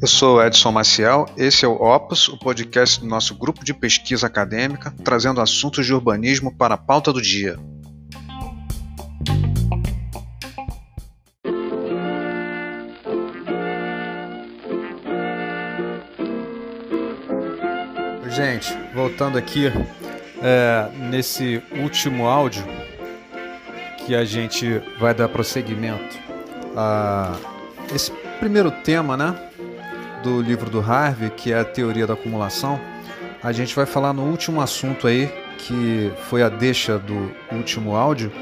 [0.00, 4.28] Eu sou Edson Maciel, esse é o Opus, o podcast do nosso grupo de pesquisa
[4.28, 7.58] acadêmica, trazendo assuntos de urbanismo para a pauta do dia.
[18.30, 19.66] Gente, voltando aqui
[20.42, 22.79] é, nesse último áudio
[24.10, 26.18] que a gente vai dar prosseguimento
[26.76, 27.32] a
[27.94, 29.38] esse primeiro tema, né,
[30.24, 32.80] do livro do Harvey, que é a teoria da acumulação.
[33.40, 38.32] A gente vai falar no último assunto aí, que foi a deixa do último áudio,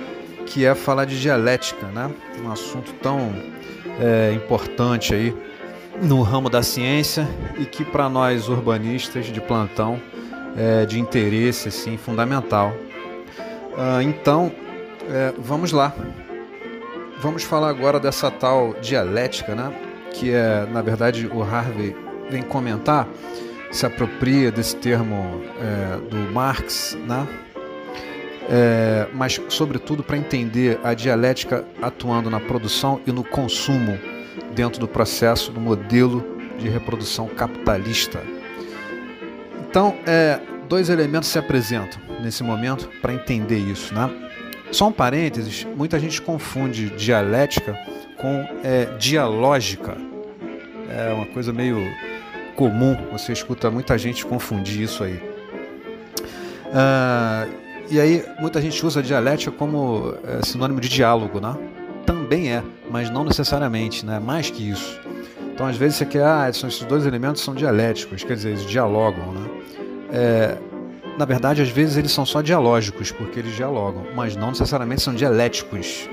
[0.47, 2.11] que é falar de dialética, né?
[2.43, 3.31] Um assunto tão
[4.01, 5.37] é, importante aí
[6.01, 7.29] no ramo da ciência
[7.59, 10.01] e que para nós urbanistas de plantão
[10.57, 12.73] é de interesse assim fundamental.
[13.77, 14.51] Ah, então,
[15.09, 15.95] é, vamos lá.
[17.21, 19.73] Vamos falar agora dessa tal dialética, né?
[20.13, 21.97] Que é, na verdade, o Harvey
[22.31, 23.09] vem comentar,
[23.73, 27.27] se apropria desse termo é, do Marx, né?
[28.51, 33.99] É, mas, sobretudo, para entender a dialética atuando na produção e no consumo
[34.55, 36.25] dentro do processo do modelo
[36.59, 38.23] de reprodução capitalista.
[39.69, 43.95] Então, é, dois elementos se apresentam nesse momento para entender isso.
[43.95, 44.28] Né?
[44.71, 47.77] Só um parênteses: muita gente confunde dialética
[48.17, 49.97] com é, dialógica.
[50.91, 51.79] É uma coisa meio
[52.57, 55.23] comum, você escuta muita gente confundir isso aí.
[56.73, 57.47] Ah,
[57.91, 61.57] e aí, muita gente usa dialética como é, sinônimo de diálogo, né?
[62.05, 64.19] também é, mas não necessariamente, né?
[64.19, 64.99] mais que isso.
[65.53, 69.33] Então, às vezes, você quer, ah, esses dois elementos são dialéticos, quer dizer, eles dialogam.
[69.33, 69.51] Né?
[70.13, 70.59] É,
[71.19, 75.13] na verdade, às vezes, eles são só dialógicos, porque eles dialogam, mas não necessariamente são
[75.13, 76.09] dialéticos.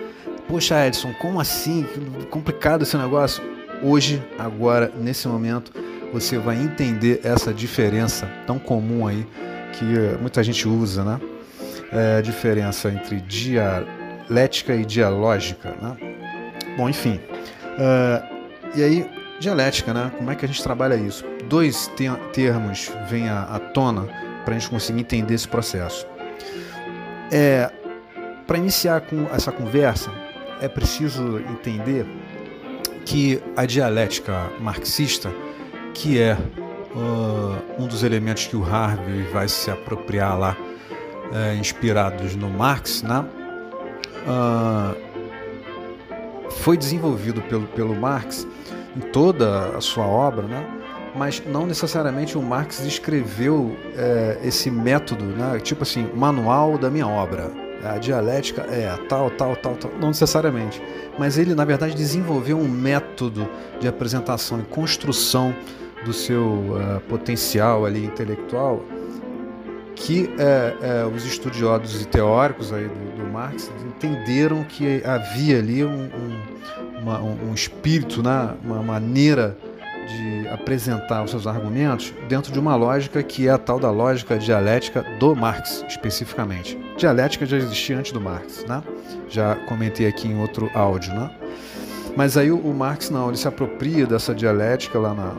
[0.47, 1.86] Poxa, Edson, como assim?
[2.31, 3.44] Complicado esse negócio.
[3.84, 5.72] Hoje, agora, nesse momento,
[6.12, 9.28] você vai entender essa diferença tão comum aí
[9.74, 9.85] que
[10.19, 11.22] muita gente usa, né?
[11.91, 15.75] É, a diferença entre dialética e dialógica.
[15.80, 15.97] Né?
[16.78, 17.19] Bom, enfim.
[17.78, 20.12] Uh, e aí, dialética, né?
[20.18, 21.24] Como é que a gente trabalha isso?
[21.47, 24.07] Dois te termos vêm à tona
[24.45, 26.07] para a gente conseguir entender esse processo.
[27.31, 27.69] É,
[28.45, 30.11] para iniciar com essa conversa,
[30.61, 32.06] é preciso entender
[33.03, 35.33] que a dialética marxista,
[35.94, 36.38] que é
[36.95, 43.03] uh, um dos elementos que o Harvey vai se apropriar lá, uh, inspirados no Marx,
[43.03, 43.25] né?
[44.25, 44.95] uh,
[46.51, 48.47] foi desenvolvido pelo, pelo Marx
[48.95, 50.66] em toda a sua obra, né?
[51.16, 55.59] Mas não necessariamente o Marx escreveu é, esse método, né?
[55.59, 57.52] tipo assim, manual da minha obra.
[57.84, 60.81] A dialética é tal, tal, tal, tal, não necessariamente.
[61.20, 63.48] Mas ele, na verdade, desenvolveu um método
[63.80, 65.56] de apresentação e construção
[66.04, 68.84] do seu uh, potencial ali intelectual
[69.96, 76.04] que é, os estudiosos e teóricos aí do, do, Marx entenderam que havia ali um,
[76.04, 78.56] um, uma, um espírito, né?
[78.64, 79.58] uma maneira
[80.06, 84.38] de apresentar os seus argumentos dentro de uma lógica que é a tal da lógica
[84.38, 86.78] dialética do Marx, especificamente.
[86.98, 88.82] Dialética já existia antes do Marx, né?
[89.28, 91.14] já comentei aqui em outro áudio.
[91.14, 91.30] Né?
[92.16, 95.34] Mas aí o, Marx não, ele se apropria dessa dialética lá na,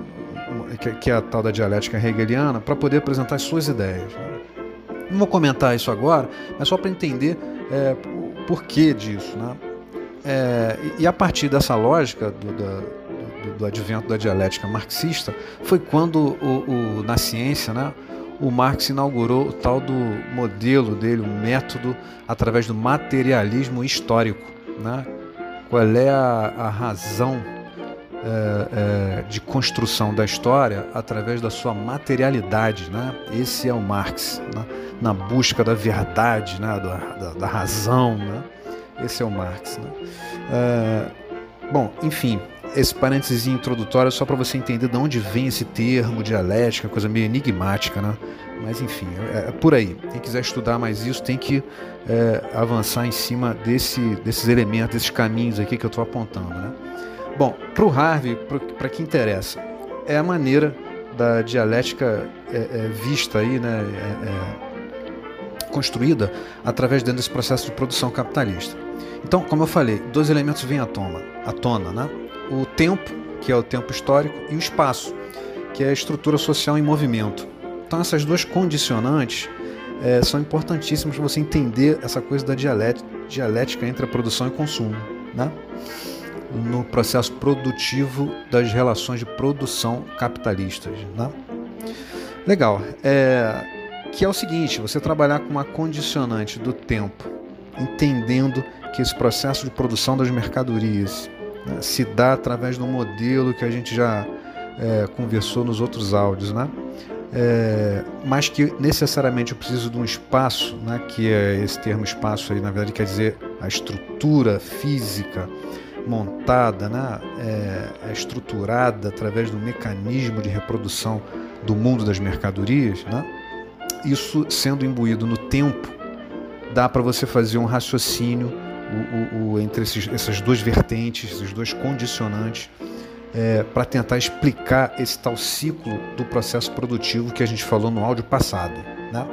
[1.00, 4.12] que é a tal da dialética hegeliana, para poder apresentar as suas ideias.
[4.12, 4.40] Né?
[5.10, 6.28] Não vou comentar isso agora,
[6.58, 7.38] mas só para entender
[7.70, 9.36] é, o porquê disso.
[9.36, 9.56] Né?
[10.24, 12.82] É, e a partir dessa lógica do, da,
[13.46, 17.92] do, do, advento da dialética marxista, foi quando o, o, na ciência né,
[18.40, 19.94] o Marx inaugurou o tal do
[20.34, 21.96] modelo dele, um método
[22.28, 24.44] através do materialismo histórico.
[24.78, 25.06] Né?
[25.70, 27.42] Qual é a, a razão
[28.26, 32.90] é, é, de construção da história através da sua materialidade.
[32.90, 33.14] Né?
[33.32, 34.64] Esse é o Marx, né?
[35.00, 36.80] na busca da verdade, né?
[36.80, 38.16] da, da, da razão.
[38.16, 38.42] Né?
[39.04, 39.78] Esse é o Marx.
[39.78, 39.90] Né?
[40.50, 41.06] É,
[41.70, 42.40] bom, enfim,
[42.76, 47.24] esse parênteses introdutório só para você entender de onde vem esse termo dialética, coisa meio
[47.24, 48.14] enigmática, né?
[48.62, 49.96] Mas enfim, é, é por aí.
[50.12, 51.62] Quem quiser estudar mais isso tem que
[52.08, 56.72] é, avançar em cima desse, desses elementos, desses caminhos aqui que eu estou apontando, né?
[57.38, 58.36] Bom, para o Harvey,
[58.78, 59.60] para que interessa,
[60.06, 60.74] é a maneira
[61.16, 66.32] da dialética é, é, vista aí, né, é, é, construída
[66.64, 68.76] através dentro desse processo de produção capitalista.
[69.24, 72.25] Então, como eu falei, dois elementos vêm à tona, à tona né?
[72.50, 73.10] O tempo,
[73.40, 75.14] que é o tempo histórico, e o espaço,
[75.74, 77.46] que é a estrutura social em movimento.
[77.86, 79.48] Então, essas duas condicionantes
[80.02, 84.96] é, são importantíssimas para você entender essa coisa da dialética, entre a produção e consumo.
[85.34, 85.50] né?
[86.52, 90.94] no processo produtivo das relações de produção capitalistas.
[91.16, 91.30] Né?
[92.46, 92.80] Legal.
[93.02, 93.64] É,
[94.12, 97.28] que é o seguinte: você trabalhar com uma condicionante do tempo,
[97.78, 98.64] entendendo
[98.94, 101.28] que esse processo de produção das mercadorias
[101.80, 104.26] se dá através do modelo que a gente já
[104.78, 106.68] é, conversou nos outros áudios, né?
[107.32, 112.52] É, mas que necessariamente eu preciso de um espaço, né, que é esse termo espaço
[112.52, 115.48] aí, na verdade quer dizer a estrutura física
[116.06, 121.20] montada, né, é, é estruturada através do mecanismo de reprodução
[121.66, 123.26] do mundo das mercadorias, né,
[124.04, 125.88] isso sendo imbuído no tempo,
[126.72, 128.52] dá para você fazer um raciocínio
[128.92, 132.70] o, o, o, entre esses, essas duas vertentes, esses dois condicionantes,
[133.34, 138.04] é, para tentar explicar esse tal ciclo do processo produtivo que a gente falou no
[138.04, 138.74] áudio passado.
[139.12, 139.26] Né?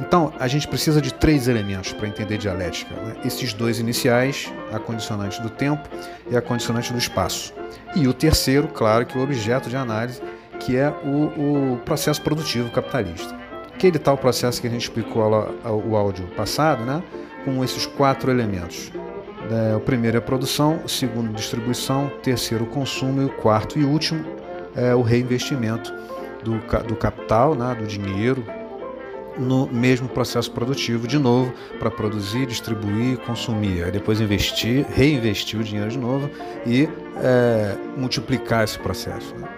[0.00, 3.16] Então, a gente precisa de três elementos para entender dialética: né?
[3.24, 5.88] esses dois iniciais, a condicionante do tempo
[6.30, 7.52] e a condicionante do espaço.
[7.94, 10.20] E o terceiro, claro, que é o objeto de análise,
[10.58, 13.36] que é o, o processo produtivo capitalista.
[13.74, 15.22] Aquele tal processo que a gente explicou
[15.84, 17.02] o áudio passado, né?
[17.44, 18.90] Com esses quatro elementos.
[19.76, 23.78] O primeiro é a produção, o segundo distribuição, o terceiro o consumo e o quarto
[23.78, 24.24] e último
[24.74, 25.92] é o reinvestimento
[26.42, 28.44] do, do capital, né, do dinheiro,
[29.38, 35.64] no mesmo processo produtivo de novo para produzir, distribuir, consumir, aí depois investir, reinvestir o
[35.64, 36.30] dinheiro de novo
[36.66, 39.34] e é, multiplicar esse processo.
[39.34, 39.48] Né?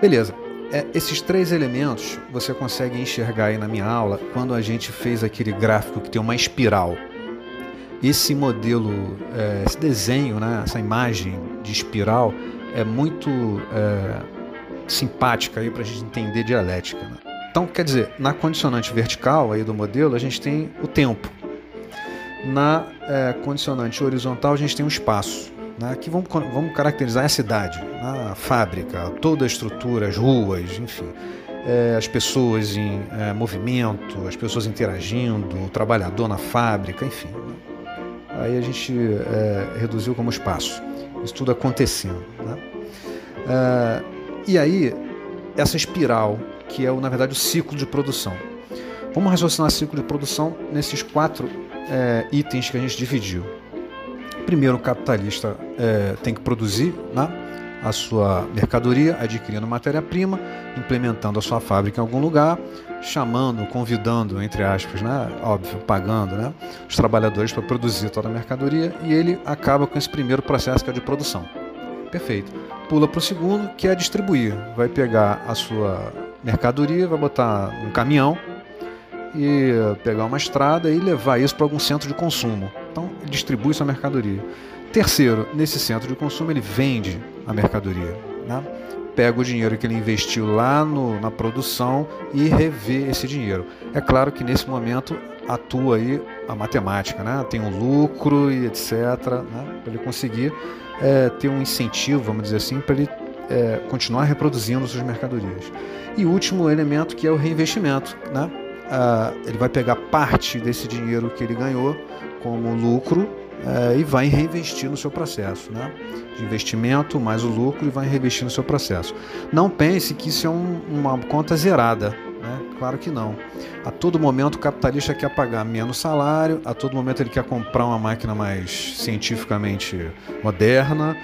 [0.00, 0.45] Beleza.
[0.72, 5.22] É, esses três elementos você consegue enxergar aí na minha aula quando a gente fez
[5.22, 6.96] aquele gráfico que tem uma espiral.
[8.02, 12.34] Esse modelo, é, esse desenho, né, essa imagem de espiral
[12.74, 13.30] é muito
[13.72, 14.20] é,
[14.88, 17.00] simpática para a gente entender dialética.
[17.00, 17.16] Né?
[17.50, 21.30] Então, quer dizer, na condicionante vertical aí do modelo a gente tem o tempo.
[22.44, 27.28] Na é, condicionante horizontal a gente tem o espaço né, que vamos, vamos caracterizar a
[27.28, 31.08] cidade, né, a fábrica, toda a estrutura, as ruas, enfim,
[31.66, 37.28] é, as pessoas em é, movimento, as pessoas interagindo, o trabalhador na fábrica, enfim.
[37.28, 37.54] Né.
[38.28, 40.82] Aí a gente é, reduziu como espaço,
[41.24, 42.24] isso tudo acontecendo.
[42.44, 42.58] Né.
[43.48, 44.02] É,
[44.46, 44.94] e aí,
[45.56, 46.38] essa espiral,
[46.68, 48.32] que é, na verdade, o ciclo de produção.
[49.14, 51.48] Vamos raciocinar o ciclo de produção nesses quatro
[51.90, 53.44] é, itens que a gente dividiu.
[54.46, 57.28] Primeiro, o capitalista é, tem que produzir né,
[57.82, 60.38] a sua mercadoria, adquirindo matéria-prima,
[60.78, 62.56] implementando a sua fábrica em algum lugar,
[63.02, 66.54] chamando, convidando, entre aspas, né, óbvio, pagando né,
[66.88, 70.90] os trabalhadores para produzir toda a mercadoria e ele acaba com esse primeiro processo que
[70.90, 71.44] é de produção.
[72.10, 72.52] Perfeito.
[72.88, 74.54] Pula para o segundo, que é distribuir.
[74.76, 78.38] Vai pegar a sua mercadoria, vai botar um caminhão
[79.34, 79.72] e
[80.04, 82.70] pegar uma estrada e levar isso para algum centro de consumo.
[82.96, 84.42] Então, distribui sua mercadoria.
[84.90, 88.16] Terceiro, nesse centro de consumo, ele vende a mercadoria.
[88.48, 88.64] Né?
[89.14, 93.66] Pega o dinheiro que ele investiu lá no, na produção e revê esse dinheiro.
[93.92, 95.14] É claro que nesse momento
[95.46, 97.44] atua aí a matemática, né?
[97.50, 98.92] tem um lucro e etc.
[98.92, 99.80] Né?
[99.84, 100.50] Para ele conseguir
[100.98, 103.10] é, ter um incentivo, vamos dizer assim, para ele
[103.50, 105.70] é, continuar reproduzindo suas mercadorias.
[106.16, 108.16] E último elemento que é o reinvestimento.
[108.32, 108.50] Né?
[108.90, 111.94] Ah, ele vai pegar parte desse dinheiro que ele ganhou
[112.46, 113.28] como lucro
[113.64, 115.92] é, e vai reinvestir no seu processo, né?
[116.36, 119.14] De investimento mais o lucro e vai reinvestir no seu processo.
[119.52, 122.60] Não pense que isso é um, uma conta zerada, né?
[122.78, 123.34] Claro que não.
[123.84, 127.86] A todo momento o capitalista quer pagar menos salário, a todo momento ele quer comprar
[127.86, 130.10] uma máquina mais cientificamente
[130.42, 131.16] moderna,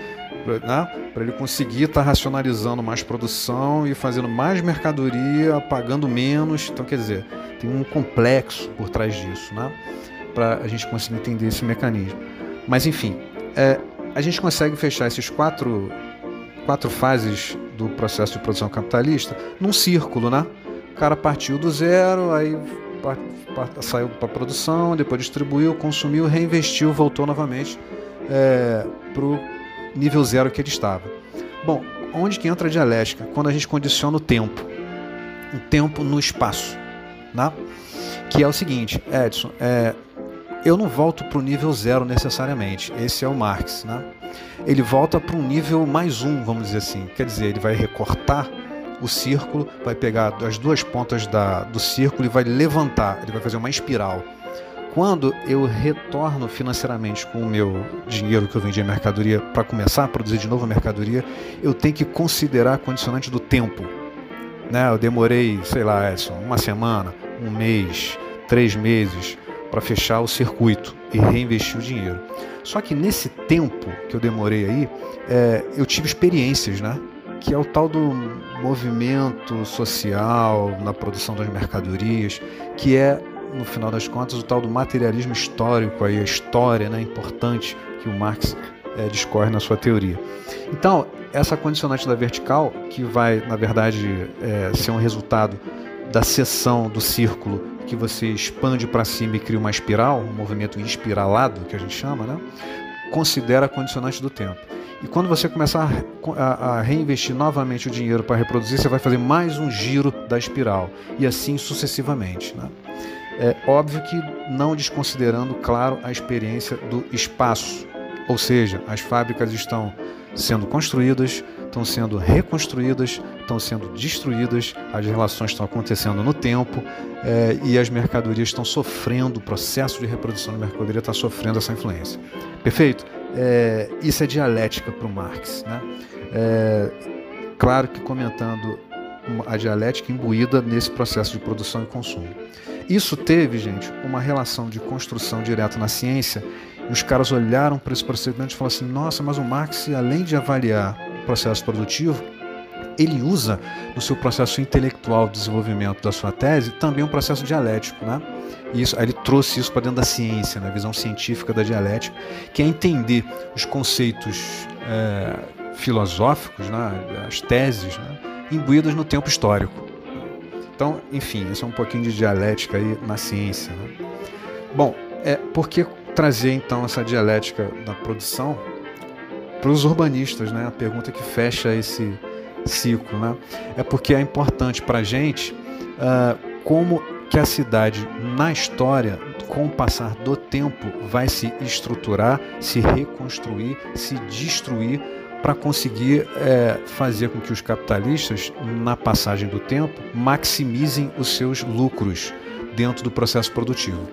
[0.47, 1.09] né?
[1.13, 6.71] para ele conseguir estar tá racionalizando mais produção e fazendo mais mercadoria, pagando menos.
[6.73, 7.25] Então, quer dizer,
[7.61, 9.71] tem um complexo por trás disso, né?
[10.35, 12.19] Para a gente conseguir entender esse mecanismo.
[12.67, 13.17] Mas, enfim,
[13.57, 13.79] é,
[14.15, 15.91] a gente consegue fechar esses quatro,
[16.67, 20.47] quatro fases do processo de produção capitalista num círculo, né?
[20.93, 22.57] O cara partiu do zero, aí
[23.81, 27.79] saiu para a produção, depois distribuiu, consumiu, reinvestiu, voltou novamente
[28.31, 29.39] é, para o
[29.97, 31.03] nível zero que ele estava.
[31.65, 31.83] Bom,
[32.15, 33.25] onde que entra a dialética?
[33.35, 34.65] Quando a gente condiciona o tempo.
[35.55, 36.77] O tempo no espaço.
[37.35, 37.53] Né?
[38.31, 39.95] Que é o seguinte, Edson, é,
[40.65, 42.93] eu não volto para o nível zero necessariamente.
[42.99, 43.85] Esse é o Marx.
[43.85, 44.03] Né?
[44.67, 47.07] Ele volta para um nível mais um, vamos dizer assim.
[47.17, 48.49] Quer dizer, ele vai recortar
[49.01, 53.41] o círculo, vai pegar as duas pontas da, do círculo e vai levantar, ele vai
[53.41, 54.23] fazer uma espiral.
[54.95, 60.05] Quando eu retorno financeiramente com o meu dinheiro que eu vendi a mercadoria para começar
[60.05, 61.25] a produzir de novo a mercadoria,
[61.63, 63.83] eu tenho que considerar a condicionante do tempo.
[64.71, 64.89] Né?
[64.89, 69.37] Eu demorei, sei lá, Edson, uma semana, um mês, três meses
[69.73, 70.95] para fechar o circuito.
[71.15, 72.19] e reinvestir o dinheiro.
[72.65, 74.89] Só que nesse tempo que eu demorei aí,
[75.29, 76.99] é, eu tive experiências, né?
[77.39, 78.01] Que é o tal do
[78.63, 82.41] movimento social na produção das mercadorias,
[82.79, 87.03] que é, no final das contas, o tal do materialismo histórico, aí, a história né,
[87.03, 88.57] importante que o Marx
[88.97, 90.19] é, discorre na sua teoria.
[90.73, 95.59] Então, essa condicionante da vertical, que vai, na verdade, é, ser um resultado
[96.11, 100.81] da seção do círculo que você expande para cima e cria uma espiral, um movimento
[100.81, 102.41] espiralado, que a gente chama, né?
[103.11, 104.59] considera condicionante do tempo.
[105.03, 105.91] E quando você começar
[106.39, 110.89] a reinvestir novamente o dinheiro para reproduzir, você vai fazer mais um giro da espiral,
[111.19, 112.55] e assim sucessivamente.
[112.57, 112.69] Né?
[113.39, 114.17] É óbvio que
[114.53, 117.87] não desconsiderando, claro, a experiência do espaço,
[118.29, 119.93] ou seja, as fábricas estão
[120.37, 126.83] sendo construídas, estão sendo reconstruídas, estão sendo destruídas, as relações estão acontecendo no tempo
[127.25, 131.73] é, e as mercadorias estão sofrendo, o processo de reprodução da mercadoria está sofrendo essa
[131.73, 132.21] influência.
[132.63, 133.07] Perfeito?
[133.35, 135.65] É, isso é dialética para o Marx.
[135.67, 135.81] Né?
[136.35, 136.91] É,
[137.59, 138.79] claro que comentando
[139.47, 142.29] a dialética imbuída nesse processo de produção e consumo.
[142.89, 146.45] Isso teve, gente, uma relação de construção direta na ciência
[146.89, 150.25] e os caras olharam para esse procedimento e falaram assim: nossa, mas o Marx, além
[150.25, 152.23] de avaliar processo produtivo,
[152.99, 153.59] ele usa
[153.95, 158.21] no seu processo intelectual de desenvolvimento da sua tese também um processo dialético, né?
[158.75, 160.73] Isso, ele trouxe isso para dentro da ciência, na né?
[160.73, 162.17] visão científica da dialética,
[162.55, 163.25] que é entender
[163.55, 165.39] os conceitos é,
[165.75, 167.25] filosóficos, né?
[167.27, 168.19] as teses, né?
[168.51, 169.89] imbuídas no tempo histórico.
[170.75, 173.73] Então, enfim, isso é um pouquinho de dialética aí na ciência.
[173.75, 174.07] Né?
[174.75, 178.59] Bom, é porque trazer então essa dialética da produção
[179.63, 180.67] para os urbanistas, né?
[180.67, 182.13] A pergunta que fecha esse
[182.67, 183.37] ciclo, né?
[183.77, 187.01] É porque é importante para a gente uh, como
[187.31, 193.79] que a cidade na história, com o passar do tempo, vai se estruturar, se reconstruir,
[193.95, 195.01] se destruir
[195.43, 198.53] para conseguir é, fazer com que os capitalistas,
[198.83, 202.33] na passagem do tempo, maximizem os seus lucros
[202.77, 204.09] dentro do processo produtivo.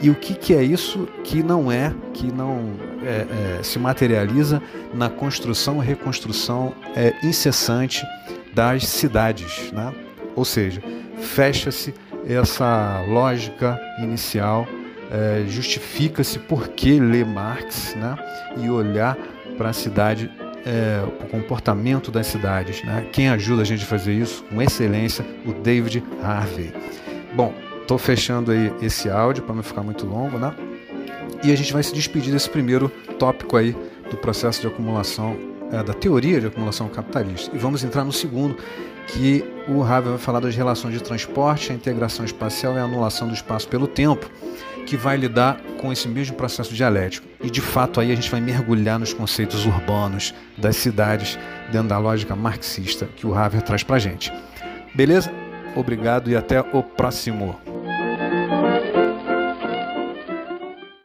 [0.00, 4.62] E o que, que é isso que não é, que não é, é, se materializa
[4.92, 8.06] na construção e reconstrução é, incessante
[8.54, 9.92] das cidades, né?
[10.34, 10.82] Ou seja,
[11.20, 11.94] fecha-se
[12.26, 14.66] essa lógica inicial,
[15.10, 18.16] é, justifica-se por que ler Marx né?
[18.58, 19.16] e olhar
[19.56, 20.30] para a cidade
[20.64, 22.82] é, o comportamento das cidades.
[22.84, 23.06] Né?
[23.12, 25.24] Quem ajuda a gente a fazer isso com excelência?
[25.44, 26.72] O David Harvey.
[27.34, 30.54] Bom, estou fechando aí esse áudio para não ficar muito longo, né?
[31.42, 33.76] E a gente vai se despedir desse primeiro tópico aí
[34.10, 35.36] do processo de acumulação,
[35.72, 37.54] é, da teoria de acumulação capitalista.
[37.54, 38.56] E vamos entrar no segundo,
[39.06, 43.28] que o Harvey vai falar das relações de transporte, a integração espacial e a anulação
[43.28, 44.30] do espaço pelo tempo
[44.86, 47.26] que vai lidar com esse mesmo processo dialético.
[47.40, 51.38] E de fato aí a gente vai mergulhar nos conceitos urbanos das cidades
[51.70, 54.32] dentro da lógica marxista que o Haver traz para gente.
[54.94, 55.30] Beleza?
[55.76, 57.69] Obrigado e até o próximo.